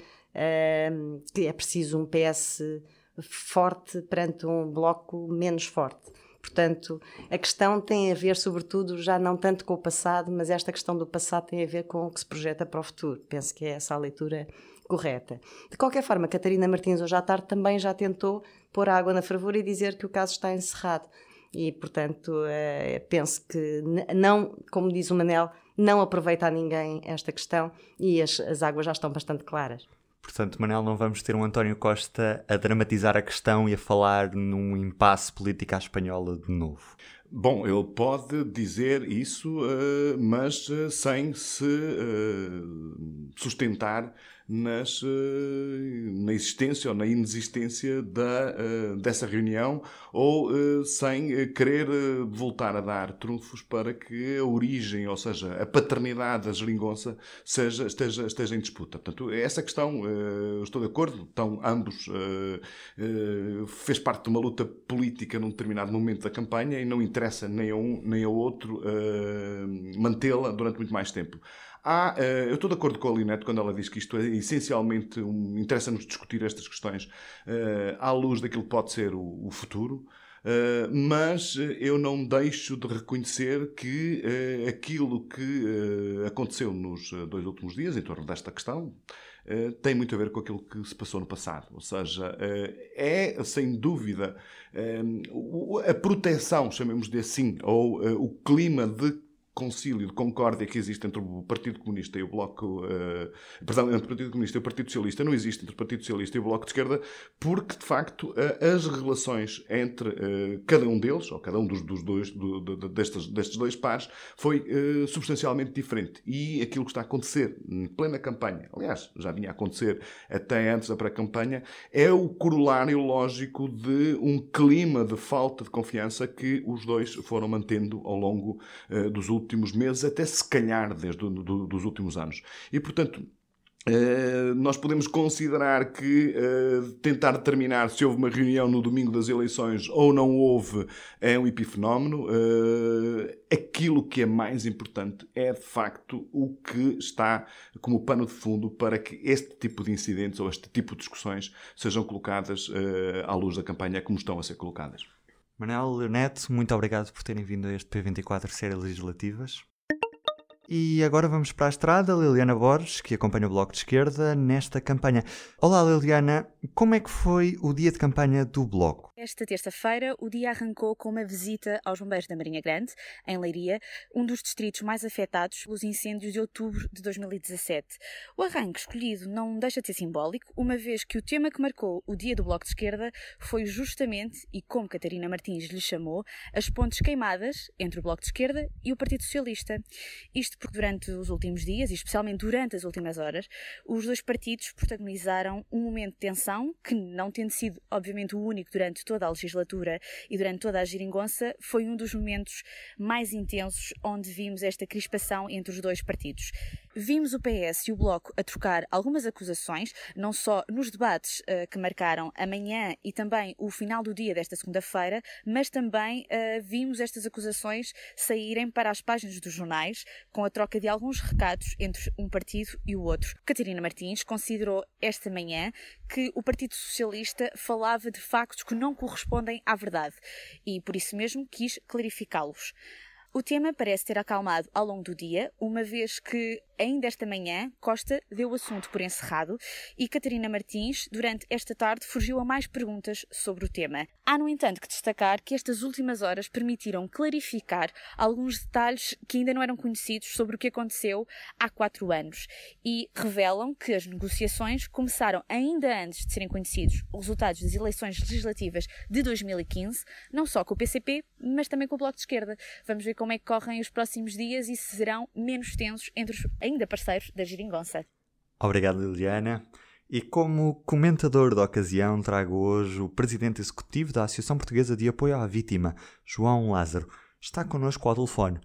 um, 0.91 1.21
que 1.33 1.45
é 1.45 1.53
preciso 1.53 1.99
um 1.99 2.05
PS 2.05 2.61
forte 3.21 4.01
perante 4.01 4.47
um 4.47 4.71
Bloco 4.71 5.27
menos 5.27 5.66
forte. 5.66 6.11
Portanto, 6.42 7.00
a 7.30 7.38
questão 7.38 7.80
tem 7.80 8.12
a 8.12 8.16
ver, 8.16 8.36
sobretudo, 8.36 9.02
já 9.02 9.19
não 9.19 9.38
tanto 9.38 9.64
com 9.64 9.76
o 9.76 9.78
passado, 9.78 10.31
mas 10.31 10.50
esta 10.50 10.71
questão 10.71 10.98
do 10.98 11.06
passado 11.06 11.45
tem 11.45 11.64
a 11.64 11.68
ver 11.68 11.83
com 11.83 12.07
o 12.07 12.12
que 12.12 12.19
se 12.19 12.26
projeta 12.26 12.66
para 12.66 12.80
o 12.80 12.83
futuro. 12.83 13.21
Penso 13.30 13.54
que 13.54 13.64
é 13.66 13.69
essa 13.69 13.94
a 13.94 13.98
leitura 13.98 14.48
correta. 14.88 15.40
De 15.69 15.78
qualquer 15.78 16.04
forma, 16.04 16.28
Catarina 16.28 16.68
Martins, 16.68 17.00
hoje 17.00 17.16
à 17.16 17.21
tarde, 17.21 17.48
também 17.48 17.80
já 17.80 17.94
tentou 17.94 18.44
pôr 18.74 18.90
água 18.90 19.14
na 19.14 19.21
fervura 19.21 19.57
e 19.57 19.64
dizer 19.64 19.98
que 19.98 20.06
o 20.06 20.10
caso 20.10 20.33
está 20.33 20.52
encerrado. 20.52 21.07
E, 21.54 21.71
portanto, 21.71 22.44
eh, 22.48 23.00
penso 23.10 23.45
que 23.48 23.83
não, 24.14 24.56
como 24.71 24.92
diz 24.92 25.12
o 25.12 25.16
Manel, 25.16 25.50
não 25.78 26.02
aproveita 26.02 26.48
a 26.48 26.52
ninguém 26.52 27.02
esta 27.04 27.31
questão 27.31 27.71
e 28.00 28.21
as, 28.21 28.40
as 28.40 28.64
águas 28.64 28.86
já 28.86 28.92
estão 28.92 29.12
bastante 29.12 29.44
claras. 29.44 29.88
Portanto, 30.21 30.61
Manel, 30.61 30.83
não 30.83 30.95
vamos 30.95 31.21
ter 31.21 31.35
um 31.35 31.44
António 31.44 31.75
Costa 31.75 32.45
a 32.47 32.56
dramatizar 32.56 33.18
a 33.18 33.21
questão 33.21 33.68
e 33.68 33.73
a 33.73 33.78
falar 33.78 34.33
num 34.35 34.78
impasse 34.78 35.31
político 35.33 35.75
à 35.75 35.78
espanhola 35.78 36.37
de 36.37 36.51
novo. 36.51 36.95
Bom, 37.33 37.66
ele 37.66 37.83
pode 37.95 38.44
dizer 38.44 39.09
isso, 39.09 39.61
uh, 39.61 40.18
mas 40.19 40.68
uh, 40.68 40.92
sem 40.92 41.33
se 41.33 41.63
uh, 41.63 43.30
sustentar 43.37 44.13
nas, 44.51 45.01
na 46.13 46.33
existência 46.33 46.89
ou 46.89 46.95
na 46.95 47.05
inexistência 47.05 48.01
da, 48.01 48.53
uh, 48.53 48.97
dessa 48.97 49.25
reunião 49.25 49.81
ou 50.11 50.51
uh, 50.51 50.83
sem 50.83 51.53
querer 51.53 51.87
voltar 52.29 52.75
a 52.75 52.81
dar 52.81 53.13
trunfos 53.13 53.61
para 53.61 53.93
que 53.93 54.37
a 54.37 54.43
origem, 54.43 55.07
ou 55.07 55.15
seja, 55.15 55.53
a 55.53 55.65
paternidade 55.65 56.47
da 56.47 56.53
geringonça 56.53 57.17
seja, 57.45 57.87
esteja, 57.87 58.27
esteja 58.27 58.55
em 58.55 58.59
disputa. 58.59 58.99
Portanto, 58.99 59.31
essa 59.31 59.63
questão, 59.63 60.01
estou 60.63 60.81
de 60.81 60.87
acordo, 60.87 61.23
estão 61.23 61.61
ambos, 61.63 62.09
fez 63.67 63.99
parte 63.99 64.25
de 64.25 64.29
uma 64.29 64.39
luta 64.39 64.65
política 64.65 65.39
num 65.39 65.49
determinado 65.49 65.91
momento 65.91 66.23
da 66.23 66.29
campanha 66.29 66.79
e 66.79 66.85
não 66.85 67.01
interessa 67.01 67.47
nem 67.47 67.69
a 67.69 67.75
um 67.75 68.01
nem 68.03 68.23
ao 68.23 68.33
outro 68.33 68.81
mantê-la 69.97 70.51
durante 70.51 70.77
muito 70.77 70.93
mais 70.93 71.11
tempo. 71.11 71.39
Há, 71.83 72.16
uh, 72.18 72.21
eu 72.21 72.56
estou 72.56 72.69
de 72.69 72.76
acordo 72.76 73.00
com 73.00 73.09
a 73.09 73.18
Linette 73.18 73.44
quando 73.44 73.59
ela 73.59 73.73
diz 73.73 73.90
que 73.90 73.97
isto 73.97 74.18
é 74.18 74.28
essencialmente, 74.28 75.19
um, 75.19 75.57
interessa-nos 75.57 76.06
discutir 76.06 76.44
estas 76.44 76.68
questões 76.68 77.06
uh, 77.06 77.97
à 78.00 78.11
luz 78.11 78.40
daquilo 78.40 78.64
que 78.64 78.69
pode 78.69 78.92
ser 78.92 79.14
o, 79.16 79.47
o 79.47 79.50
futuro. 79.52 80.06
Uh, 80.44 80.90
mas 80.92 81.56
eu 81.80 82.00
não 82.00 82.26
deixo 82.26 82.76
de 82.76 82.88
reconhecer 82.88 83.76
que 83.76 84.23
uh, 84.26 84.69
aquilo 84.69 85.28
que 85.28 85.64
uh, 86.23 86.26
aconteceu 86.26 86.73
nos 86.73 87.11
dois 87.30 87.45
últimos 87.45 87.76
dias 87.76 87.95
em 87.95 88.02
torno 88.02 88.26
desta 88.26 88.52
questão 88.52 88.94
tem 89.81 89.95
muito 89.95 90.14
a 90.14 90.18
ver 90.19 90.31
com 90.31 90.40
aquilo 90.40 90.64
que 90.64 90.88
se 90.88 90.94
passou 90.94 91.19
no 91.19 91.26
passado. 91.26 91.66
Ou 91.73 91.81
seja, 91.81 92.38
é 92.95 93.44
sem 93.44 93.76
dúvida 93.76 94.38
a 95.90 95.94
proteção, 95.95 96.69
chamemos 96.69 97.09
de 97.09 97.18
assim, 97.18 97.57
ou 97.64 98.00
o 98.23 98.30
clima 98.45 98.85
de 98.85 99.19
concílio 99.53 100.07
de 100.07 100.13
concórdia 100.13 100.65
que 100.65 100.77
existe 100.77 101.05
entre 101.05 101.21
o 101.21 101.43
Partido 101.43 101.79
Comunista 101.79 102.17
e 102.17 102.23
o 102.23 102.27
Bloco. 102.27 102.85
Uh, 102.85 103.31
perdão, 103.65 103.91
entre 103.91 104.05
o 104.05 104.07
Partido 104.07 104.31
Comunista 104.31 104.57
e 104.57 104.59
o 104.59 104.61
Partido 104.61 104.85
Socialista 104.87 105.23
não 105.23 105.33
existe 105.33 105.63
entre 105.63 105.73
o 105.73 105.77
Partido 105.77 106.01
Socialista 106.01 106.37
e 106.37 106.39
o 106.39 106.43
Bloco 106.43 106.65
de 106.65 106.71
Esquerda, 106.71 107.01
porque 107.39 107.77
de 107.77 107.85
facto 107.85 108.29
uh, 108.29 108.75
as 108.75 108.87
relações 108.87 109.63
entre 109.69 110.09
uh, 110.09 110.63
cada 110.65 110.87
um 110.87 110.97
deles, 110.97 111.31
ou 111.31 111.39
cada 111.39 111.59
um 111.59 111.67
dos, 111.67 111.81
dos 111.81 112.01
dois, 112.01 112.31
do, 112.31 112.61
do, 112.61 112.89
destes, 112.89 113.27
destes 113.27 113.57
dois 113.57 113.75
pares, 113.75 114.09
foi 114.37 114.65
substancialmente 115.07 115.71
diferente. 115.71 116.21
E 116.25 116.61
aquilo 116.61 116.85
que 116.85 116.91
está 116.91 117.01
a 117.01 117.03
acontecer 117.03 117.57
em 117.67 117.85
plena 117.85 118.17
campanha, 118.17 118.69
aliás, 118.75 119.11
já 119.17 119.31
vinha 119.31 119.49
a 119.49 119.51
acontecer 119.51 120.01
até 120.29 120.71
antes 120.71 120.89
da 120.89 120.95
pré-campanha, 120.95 121.63
é 121.91 122.11
o 122.11 122.29
corolário 122.29 122.99
lógico 122.99 123.67
de 123.67 124.17
um 124.21 124.39
clima 124.39 125.03
de 125.03 125.17
falta 125.17 125.63
de 125.63 125.69
confiança 125.69 126.27
que 126.27 126.63
os 126.65 126.85
dois 126.85 127.13
foram 127.15 127.47
mantendo 127.47 128.01
ao 128.05 128.15
longo 128.15 128.59
dos 129.11 129.29
últimos 129.29 129.41
últimos 129.42 129.71
meses, 129.74 130.06
até 130.06 130.26
se 130.26 130.48
calhar 130.48 130.94
desde 130.94 131.30
dos 131.30 131.86
últimos 131.86 132.18
anos. 132.18 132.42
E, 132.71 132.80
portanto, 132.80 133.26
Uh, 133.90 134.54
nós 134.54 134.78
podemos 134.78 135.07
considerar 135.07 135.92
que 135.92 136.36
uh, 136.38 136.92
tentar 137.02 137.31
determinar 137.31 137.90
se 137.90 138.06
houve 138.06 138.16
uma 138.16 138.30
reunião 138.30 138.68
no 138.68 138.80
domingo 138.80 139.12
das 139.12 139.28
eleições 139.28 139.90
ou 139.90 140.14
não 140.14 140.38
houve 140.38 140.86
é 141.19 141.38
um 141.40 141.48
epifenómeno. 141.48 142.28
Uh, 142.28 143.28
aquilo 143.52 144.04
que 144.07 144.21
é 144.21 144.26
mais 144.28 144.68
importante 144.68 145.28
é, 145.33 145.52
de 145.52 145.62
facto, 145.62 146.30
o 146.31 146.56
que 146.57 146.98
está 147.00 147.48
como 147.81 148.06
pano 148.06 148.28
de 148.28 148.31
fundo 148.31 148.69
para 148.69 149.00
que 149.00 149.19
este 149.24 149.56
tipo 149.56 149.83
de 149.83 149.92
incidentes 149.92 150.40
ou 150.40 150.48
este 150.48 150.69
tipo 150.69 150.94
de 150.94 151.00
discussões 151.00 151.52
sejam 151.76 152.04
colocadas 152.04 152.69
à 153.26 153.33
luz 153.33 153.56
da 153.56 153.64
campanha 153.64 154.02
como 154.02 154.18
estão 154.18 154.38
a 154.38 154.44
ser 154.44 154.56
colocadas. 154.56 155.07
Manel 155.61 155.94
Leonete, 155.95 156.51
muito 156.51 156.73
obrigado 156.73 157.13
por 157.13 157.21
terem 157.21 157.44
vindo 157.44 157.68
a 157.68 157.73
este 157.73 157.87
P24 157.87 158.49
Séries 158.49 158.80
Legislativas. 158.80 159.63
E 160.73 161.04
agora 161.04 161.28
vamos 161.28 161.51
para 161.51 161.66
a 161.66 161.69
estrada, 161.69 162.13
Liliana 162.13 162.56
Borges, 162.56 163.01
que 163.01 163.16
acompanha 163.16 163.45
o 163.45 163.49
Bloco 163.49 163.73
de 163.73 163.80
Esquerda 163.80 164.33
nesta 164.33 164.80
campanha. 164.80 165.21
Olá 165.61 165.83
Liliana, 165.83 166.47
como 166.73 166.95
é 166.95 167.01
que 167.01 167.09
foi 167.09 167.57
o 167.61 167.73
dia 167.73 167.92
de 167.92 167.99
campanha 167.99 168.45
do 168.45 168.66
Bloco? 168.66 169.11
Esta 169.18 169.45
terça-feira, 169.45 170.16
o 170.18 170.30
dia 170.30 170.49
arrancou 170.49 170.95
com 170.95 171.09
uma 171.09 171.25
visita 171.25 171.81
aos 171.83 171.99
bombeiros 171.99 172.25
da 172.25 172.37
Marinha 172.37 172.61
Grande, 172.61 172.94
em 173.28 173.37
Leiria, 173.37 173.81
um 174.16 174.25
dos 174.25 174.42
distritos 174.42 174.81
mais 174.81 175.04
afetados 175.04 175.66
pelos 175.66 175.83
incêndios 175.83 176.31
de 176.31 176.40
outubro 176.40 176.87
de 176.90 177.01
2017. 177.01 177.85
O 178.37 178.42
arranque 178.42 178.80
escolhido 178.80 179.28
não 179.30 179.59
deixa 179.59 179.81
de 179.81 179.87
ser 179.87 179.94
simbólico, 179.94 180.54
uma 180.56 180.78
vez 180.78 181.04
que 181.04 181.18
o 181.18 181.21
tema 181.21 181.51
que 181.51 181.61
marcou 181.61 182.01
o 182.07 182.16
dia 182.16 182.33
do 182.33 182.45
Bloco 182.45 182.63
de 182.63 182.69
Esquerda 182.69 183.11
foi 183.37 183.66
justamente, 183.66 184.47
e 184.54 184.61
como 184.61 184.87
Catarina 184.87 185.28
Martins 185.28 185.66
lhe 185.66 185.81
chamou, 185.81 186.23
as 186.54 186.69
pontes 186.69 186.99
queimadas 186.99 187.69
entre 187.78 187.99
o 187.99 188.01
Bloco 188.01 188.21
de 188.21 188.28
Esquerda 188.28 188.69
e 188.81 188.94
o 188.94 188.97
Partido 188.97 189.21
Socialista. 189.23 189.78
Isto 190.33 190.60
porque 190.61 190.75
durante 190.75 191.11
os 191.11 191.30
últimos 191.30 191.65
dias, 191.65 191.89
e 191.89 191.95
especialmente 191.95 192.37
durante 192.37 192.75
as 192.75 192.83
últimas 192.83 193.18
horas, 193.18 193.47
os 193.85 194.06
dois 194.06 194.21
partidos 194.21 194.71
protagonizaram 194.71 195.65
um 195.71 195.81
momento 195.81 196.13
de 196.13 196.19
tensão 196.19 196.73
que, 196.83 196.94
não 196.94 197.31
tendo 197.31 197.49
sido, 197.49 197.81
obviamente, 197.89 198.35
o 198.35 198.39
único 198.39 198.71
durante 198.71 199.03
toda 199.03 199.25
a 199.25 199.30
legislatura 199.30 199.99
e 200.30 200.37
durante 200.37 200.59
toda 200.59 200.80
a 200.80 200.85
geringonça, 200.85 201.56
foi 201.59 201.85
um 201.85 201.95
dos 201.95 202.13
momentos 202.13 202.61
mais 202.97 203.33
intensos 203.33 203.91
onde 204.03 204.31
vimos 204.31 204.61
esta 204.61 204.85
crispação 204.85 205.49
entre 205.49 205.73
os 205.73 205.81
dois 205.81 206.03
partidos. 206.03 206.51
Vimos 206.94 207.33
o 207.33 207.40
PS 207.40 207.88
e 207.88 207.94
o 207.94 207.95
Bloco 207.95 208.33
a 208.36 208.44
trocar 208.44 208.86
algumas 208.92 209.26
acusações, 209.26 209.94
não 210.14 210.33
só 210.33 210.62
nos 210.69 210.92
debates 210.92 211.40
uh, 211.40 211.66
que 211.69 211.80
marcaram 211.80 212.33
amanhã 212.36 212.94
e 213.02 213.14
também 213.14 213.56
o 213.57 213.71
final 213.71 214.04
do 214.04 214.14
dia 214.14 214.33
desta 214.33 214.57
segunda-feira, 214.57 215.21
mas 215.45 215.69
também 215.69 216.24
uh, 216.24 216.62
vimos 216.62 217.00
estas 217.00 217.26
acusações 217.26 217.94
saírem 218.14 218.69
para 218.69 218.90
as 218.90 219.02
páginas 219.02 219.40
dos 219.40 219.54
jornais, 219.54 220.04
com 220.33 220.44
a 220.44 220.50
troca 220.50 220.81
de 220.81 220.90
alguns 220.90 221.21
recados 221.21 221.78
entre 221.80 222.12
um 222.19 222.28
partido 222.28 222.78
e 222.86 222.94
o 222.94 223.04
outro. 223.04 223.40
Catarina 223.45 223.80
Martins 223.80 224.21
considerou 224.21 224.83
esta 225.02 225.30
manhã 225.30 225.71
que 226.10 226.30
o 226.36 226.44
Partido 226.44 226.76
Socialista 226.76 227.50
falava 227.56 228.12
de 228.12 228.19
factos 228.19 228.64
que 228.64 228.76
não 228.76 228.94
correspondem 228.94 229.62
à 229.66 229.78
verdade 229.78 230.18
e, 230.66 230.81
por 230.81 230.98
isso 230.98 231.16
mesmo, 231.16 231.48
quis 231.48 231.80
clarificá-los. 231.88 232.74
O 233.33 233.42
tema 233.42 233.74
parece 233.74 234.04
ter 234.04 234.19
acalmado 234.19 234.69
ao 234.74 234.86
longo 234.86 235.04
do 235.04 235.16
dia, 235.16 235.54
uma 235.57 235.86
vez 235.86 236.19
que 236.19 236.62
ainda 236.81 237.07
esta 237.07 237.26
manhã 237.26 237.71
Costa 237.80 238.21
deu 238.30 238.50
o 238.50 238.56
assunto 238.56 238.90
por 238.90 239.02
encerrado 239.02 239.57
e 239.97 240.07
Catarina 240.07 240.50
Martins, 240.50 241.07
durante 241.11 241.45
esta 241.50 241.76
tarde, 241.76 242.06
fugiu 242.06 242.40
a 242.40 242.45
mais 242.45 242.66
perguntas 242.66 243.26
sobre 243.31 243.66
o 243.66 243.69
tema. 243.69 244.07
Há, 244.26 244.38
no 244.38 244.50
entanto, 244.50 244.81
que 244.81 244.88
destacar 244.88 245.42
que 245.42 245.54
estas 245.54 245.83
últimas 245.83 246.21
horas 246.21 246.47
permitiram 246.47 247.07
clarificar 247.07 247.92
alguns 248.18 248.59
detalhes 248.59 249.16
que 249.28 249.38
ainda 249.38 249.54
não 249.54 249.61
eram 249.61 249.78
conhecidos 249.78 250.30
sobre 250.33 250.56
o 250.56 250.59
que 250.59 250.68
aconteceu 250.68 251.28
há 251.59 251.69
quatro 251.69 252.11
anos 252.11 252.47
e 252.83 253.09
revelam 253.16 253.76
que 253.76 253.94
as 253.94 254.07
negociações 254.07 254.88
começaram 254.88 255.44
ainda 255.47 256.04
antes 256.04 256.26
de 256.26 256.33
serem 256.33 256.47
conhecidos 256.47 257.04
os 257.14 257.21
resultados 257.21 257.61
das 257.61 257.76
eleições 257.76 258.19
legislativas 258.19 258.88
de 259.09 259.21
2015, 259.21 260.04
não 260.31 260.45
só 260.45 260.64
com 260.64 260.73
o 260.73 260.78
PCP, 260.78 261.23
mas 261.40 261.68
também 261.68 261.88
com 261.88 261.95
o 261.95 261.97
Bloco 261.97 262.16
de 262.16 262.21
Esquerda. 262.21 262.57
Vamos 262.88 263.04
ver 263.04 263.14
como 263.14 263.31
é 263.31 263.38
que 263.38 263.45
correm 263.45 263.80
os 263.80 263.90
próximos 263.90 264.33
dias 264.33 264.68
e 264.68 264.76
se 264.76 264.95
serão 264.95 265.30
menos 265.35 265.76
tensos 265.76 266.09
entre 266.16 266.35
os 266.35 266.47
ainda 266.71 266.87
parceiros 266.87 267.31
da 267.35 267.44
Giringonça. 267.44 268.06
Obrigado, 268.59 268.99
Liliana. 268.99 269.66
E 270.09 270.21
como 270.21 270.83
comentador 270.83 271.56
da 271.56 271.63
ocasião, 271.63 272.21
trago 272.21 272.56
hoje 272.56 272.99
o 272.99 273.07
presidente 273.07 273.61
executivo 273.61 274.11
da 274.11 274.25
Associação 274.25 274.57
Portuguesa 274.57 274.95
de 274.95 275.07
Apoio 275.07 275.37
à 275.37 275.47
Vítima, 275.47 275.95
João 276.25 276.71
Lázaro. 276.71 277.07
Está 277.40 277.63
connosco 277.63 278.09
ao 278.09 278.16
telefone. 278.16 278.59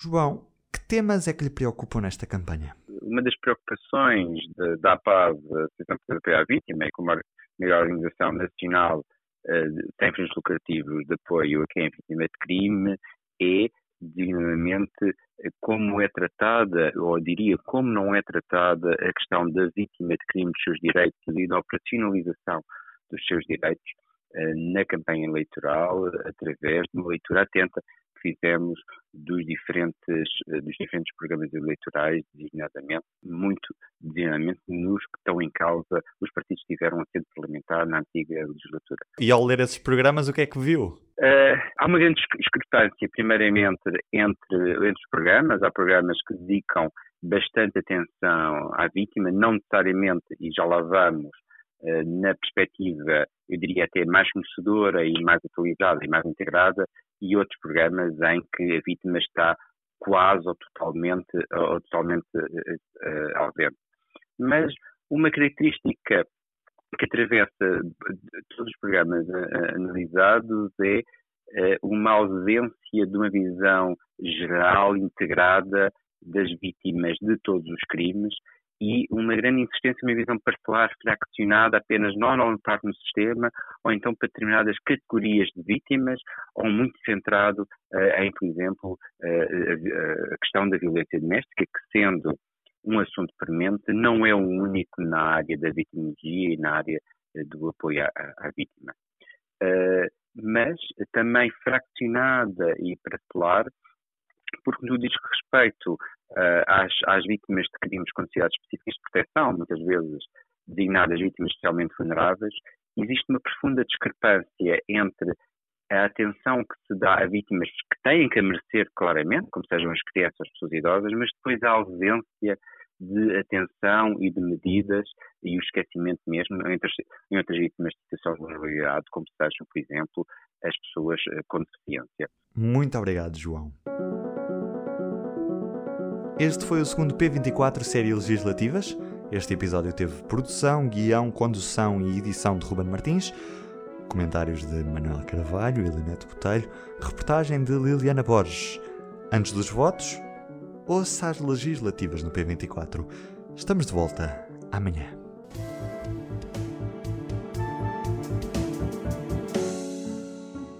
João, 0.00 0.48
que 0.72 0.80
temas 0.88 1.28
é 1.28 1.34
que 1.34 1.44
lhe 1.44 1.50
preocupam 1.50 2.00
nesta 2.00 2.26
campanha? 2.26 2.74
Uma 3.02 3.22
das 3.22 3.36
preocupações 3.38 4.40
da 4.80 4.94
APAV, 4.94 5.36
da 5.36 5.64
Associação 5.64 5.96
Portuguesa 5.98 6.08
de 6.08 6.16
Apoio 6.16 6.38
à 6.38 6.44
Vítima, 6.48 6.84
é 6.84 6.90
como 6.92 7.12
a 7.12 7.20
maior 7.60 7.82
organização 7.82 8.32
nacional 8.32 9.00
uh, 9.00 9.92
sem 10.00 10.12
fins 10.14 10.30
lucrativos 10.34 11.04
de 11.06 11.14
apoio 11.14 11.62
a 11.62 11.66
quem 11.68 11.86
é 11.86 11.90
vítima 11.90 12.22
de 12.24 12.38
crime, 12.40 12.96
é 13.40 13.68
dignamente 14.00 15.14
como 15.60 16.00
é 16.00 16.08
tratada, 16.08 16.92
ou 16.96 17.20
diria 17.20 17.56
como 17.64 17.88
não 17.88 18.14
é 18.14 18.22
tratada 18.22 18.92
a 18.92 19.12
questão 19.12 19.50
da 19.50 19.68
vítima 19.76 20.10
de 20.10 20.26
crime 20.28 20.50
dos 20.52 20.62
seus 20.62 20.78
direitos 20.80 21.18
e 21.28 21.46
da 21.46 21.58
operacionalização 21.58 22.62
dos 23.10 23.24
seus 23.26 23.44
direitos 23.44 23.92
eh, 24.34 24.54
na 24.54 24.84
campanha 24.84 25.26
eleitoral, 25.26 26.06
através 26.06 26.84
de 26.92 26.98
uma 26.98 27.08
leitura 27.08 27.42
atenta 27.42 27.82
que 28.16 28.32
fizemos 28.32 28.78
dos 29.14 29.44
diferentes, 29.44 30.28
eh, 30.48 30.60
dos 30.60 30.74
diferentes 30.78 31.14
programas 31.16 31.52
eleitorais, 31.52 32.22
designadamente, 32.34 33.06
muito 33.22 33.74
designadamente 34.00 34.60
nos 34.68 35.02
que 35.04 35.18
estão 35.18 35.40
em 35.40 35.50
causa, 35.50 36.02
os 36.20 36.30
partidos 36.32 36.62
que 36.66 36.74
tiveram 36.74 37.00
assento 37.00 37.26
parlamentar 37.34 37.86
na 37.86 38.00
antiga 38.00 38.46
legislatura. 38.46 39.00
E 39.20 39.30
ao 39.30 39.44
ler 39.44 39.60
esses 39.60 39.78
programas, 39.78 40.28
o 40.28 40.32
que 40.32 40.42
é 40.42 40.46
que 40.46 40.58
viu? 40.58 40.98
Uh, 41.18 41.56
há 41.78 41.86
uma 41.86 41.98
grande 41.98 42.20
discrepância, 42.38 43.08
primeiramente, 43.12 43.80
entre, 44.12 44.72
entre 44.72 44.90
os 44.90 45.10
programas. 45.10 45.62
Há 45.62 45.70
programas 45.70 46.18
que 46.26 46.34
dedicam 46.34 46.90
bastante 47.22 47.78
atenção 47.78 48.70
à 48.74 48.88
vítima, 48.94 49.30
não 49.32 49.52
necessariamente, 49.52 50.26
e 50.38 50.50
já 50.54 50.64
lá 50.64 50.82
vamos, 50.82 51.30
uh, 51.80 52.20
na 52.20 52.34
perspectiva, 52.34 53.26
eu 53.48 53.58
diria 53.58 53.84
até 53.84 54.04
mais 54.04 54.30
conhecedora 54.30 55.06
e 55.06 55.14
mais 55.22 55.40
atualizada 55.44 56.04
e 56.04 56.08
mais 56.08 56.26
integrada, 56.26 56.86
e 57.20 57.36
outros 57.36 57.58
programas 57.60 58.12
em 58.20 58.40
que 58.54 58.76
a 58.76 58.80
vítima 58.86 59.18
está 59.18 59.56
quase 59.98 60.46
ou 60.46 60.54
totalmente, 60.56 61.26
ou 61.52 61.80
totalmente 61.82 62.26
uh, 62.34 63.38
ausente. 63.38 63.76
Mas 64.38 64.72
uma 65.10 65.30
característica 65.30 66.24
que 66.98 67.04
atravessa 67.04 67.80
todos 68.50 68.72
os 68.72 68.78
programas 68.80 69.26
analisados 69.74 70.72
é 70.80 71.76
uma 71.82 72.12
ausência 72.12 73.06
de 73.06 73.16
uma 73.16 73.30
visão 73.30 73.94
geral, 74.20 74.96
integrada 74.96 75.90
das 76.22 76.48
vítimas 76.60 77.16
de 77.20 77.36
todos 77.42 77.66
os 77.68 77.80
crimes 77.88 78.34
e 78.80 79.06
uma 79.10 79.34
grande 79.34 79.62
insistência 79.62 80.00
uma 80.02 80.14
visão 80.14 80.38
parcelar 80.38 80.90
fraccionada 81.02 81.78
apenas 81.78 82.14
não 82.16 82.58
parte 82.58 82.84
no 82.84 82.94
sistema 82.94 83.50
ou 83.82 83.92
então 83.92 84.14
para 84.14 84.28
determinadas 84.28 84.76
categorias 84.84 85.48
de 85.54 85.62
vítimas 85.62 86.20
ou 86.54 86.66
muito 86.66 86.98
centrado 87.04 87.62
uh, 87.94 88.22
em, 88.22 88.30
por 88.32 88.46
exemplo, 88.46 88.98
uh, 89.22 90.34
a 90.34 90.38
questão 90.38 90.68
da 90.68 90.76
violência 90.76 91.20
doméstica, 91.20 91.64
que 91.64 91.98
sendo 91.98 92.38
um 92.84 93.00
assunto 93.00 93.32
premente, 93.38 93.92
não 93.92 94.24
é 94.24 94.34
o 94.34 94.38
único 94.38 95.02
na 95.02 95.20
área 95.20 95.58
da 95.58 95.70
vitimologia 95.70 96.54
e 96.54 96.56
na 96.58 96.76
área 96.76 97.00
uh, 97.36 97.44
do 97.48 97.68
apoio 97.70 98.04
à, 98.04 98.10
à 98.38 98.50
vítima. 98.56 98.92
mas 100.34 100.76
também 101.12 101.50
fraccionada 101.64 102.74
e 102.78 102.96
parcelar 103.02 103.66
porque 104.64 104.86
no 104.86 104.98
diz 104.98 105.12
respeito 105.32 105.96
uh, 106.32 106.64
às, 106.66 106.92
às, 107.06 107.24
vítimas 107.24 107.64
de 107.64 107.78
crimes 107.80 108.12
com 108.12 108.22
necessidades 108.22 108.56
específicas 108.60 108.94
de 108.94 109.00
proteção, 109.10 109.56
muitas 109.56 109.80
vezes 109.84 110.24
designadas 110.66 111.20
vítimas 111.20 111.50
especialmente 111.50 111.94
vulneráveis, 111.98 112.54
existe 112.96 113.24
uma 113.28 113.40
profunda 113.40 113.84
discrepância 113.84 114.80
entre 114.88 115.32
a 115.90 116.06
atenção 116.06 116.64
que 116.64 116.74
se 116.86 116.98
dá 116.98 117.22
a 117.22 117.26
vítimas 117.26 117.68
que 117.68 118.02
têm 118.02 118.28
que 118.28 118.42
merecer 118.42 118.88
claramente, 118.96 119.48
como 119.50 119.64
sejam 119.68 119.92
as 119.92 120.02
crianças, 120.12 120.40
as 120.40 120.50
pessoas 120.50 120.72
idosas, 120.72 121.12
mas 121.12 121.30
depois 121.36 121.62
a 121.62 121.70
ausência 121.70 122.58
de 122.98 123.38
atenção 123.38 124.16
e 124.20 124.30
de 124.30 124.40
medidas 124.40 125.08
e 125.42 125.56
o 125.56 125.60
esquecimento 125.60 126.20
mesmo 126.26 126.56
em 126.66 126.72
outras, 126.72 126.92
em 127.30 127.36
outras 127.36 127.58
vítimas 127.58 127.92
de 127.92 128.00
situação 128.04 128.32
de 128.32 128.38
vulnerabilidade, 128.40 129.04
como 129.10 129.26
sejam, 129.36 129.66
por 129.72 129.80
exemplo, 129.80 130.26
as 130.64 130.74
pessoas 130.80 131.20
eh, 131.32 131.40
com 131.46 131.58
deficiência. 131.58 132.28
Muito 132.56 132.96
obrigado, 132.96 133.36
João. 133.38 133.70
Este 136.38 136.66
foi 136.66 136.82
o 136.82 136.84
segundo 136.84 137.14
P24 137.14 137.82
Série 137.82 138.12
Legislativas. 138.12 138.94
Este 139.32 139.54
episódio 139.54 139.90
teve 139.90 140.22
produção, 140.24 140.86
guião, 140.86 141.30
condução 141.30 141.98
e 142.02 142.18
edição 142.18 142.58
de 142.58 142.66
Ruben 142.66 142.86
Martins, 142.86 143.32
comentários 144.06 144.60
de 144.66 144.84
Manuel 144.84 145.24
Carvalho 145.24 145.86
e 145.86 145.88
Leonete 145.88 146.26
Botelho, 146.26 146.68
reportagem 147.00 147.64
de 147.64 147.72
Liliana 147.72 148.22
Borges. 148.22 148.78
Antes 149.32 149.52
dos 149.52 149.70
votos, 149.70 150.20
ouça 150.86 151.30
as 151.30 151.40
legislativas 151.40 152.22
no 152.22 152.30
P24. 152.30 153.06
Estamos 153.56 153.86
de 153.86 153.94
volta 153.94 154.46
amanhã. 154.70 155.25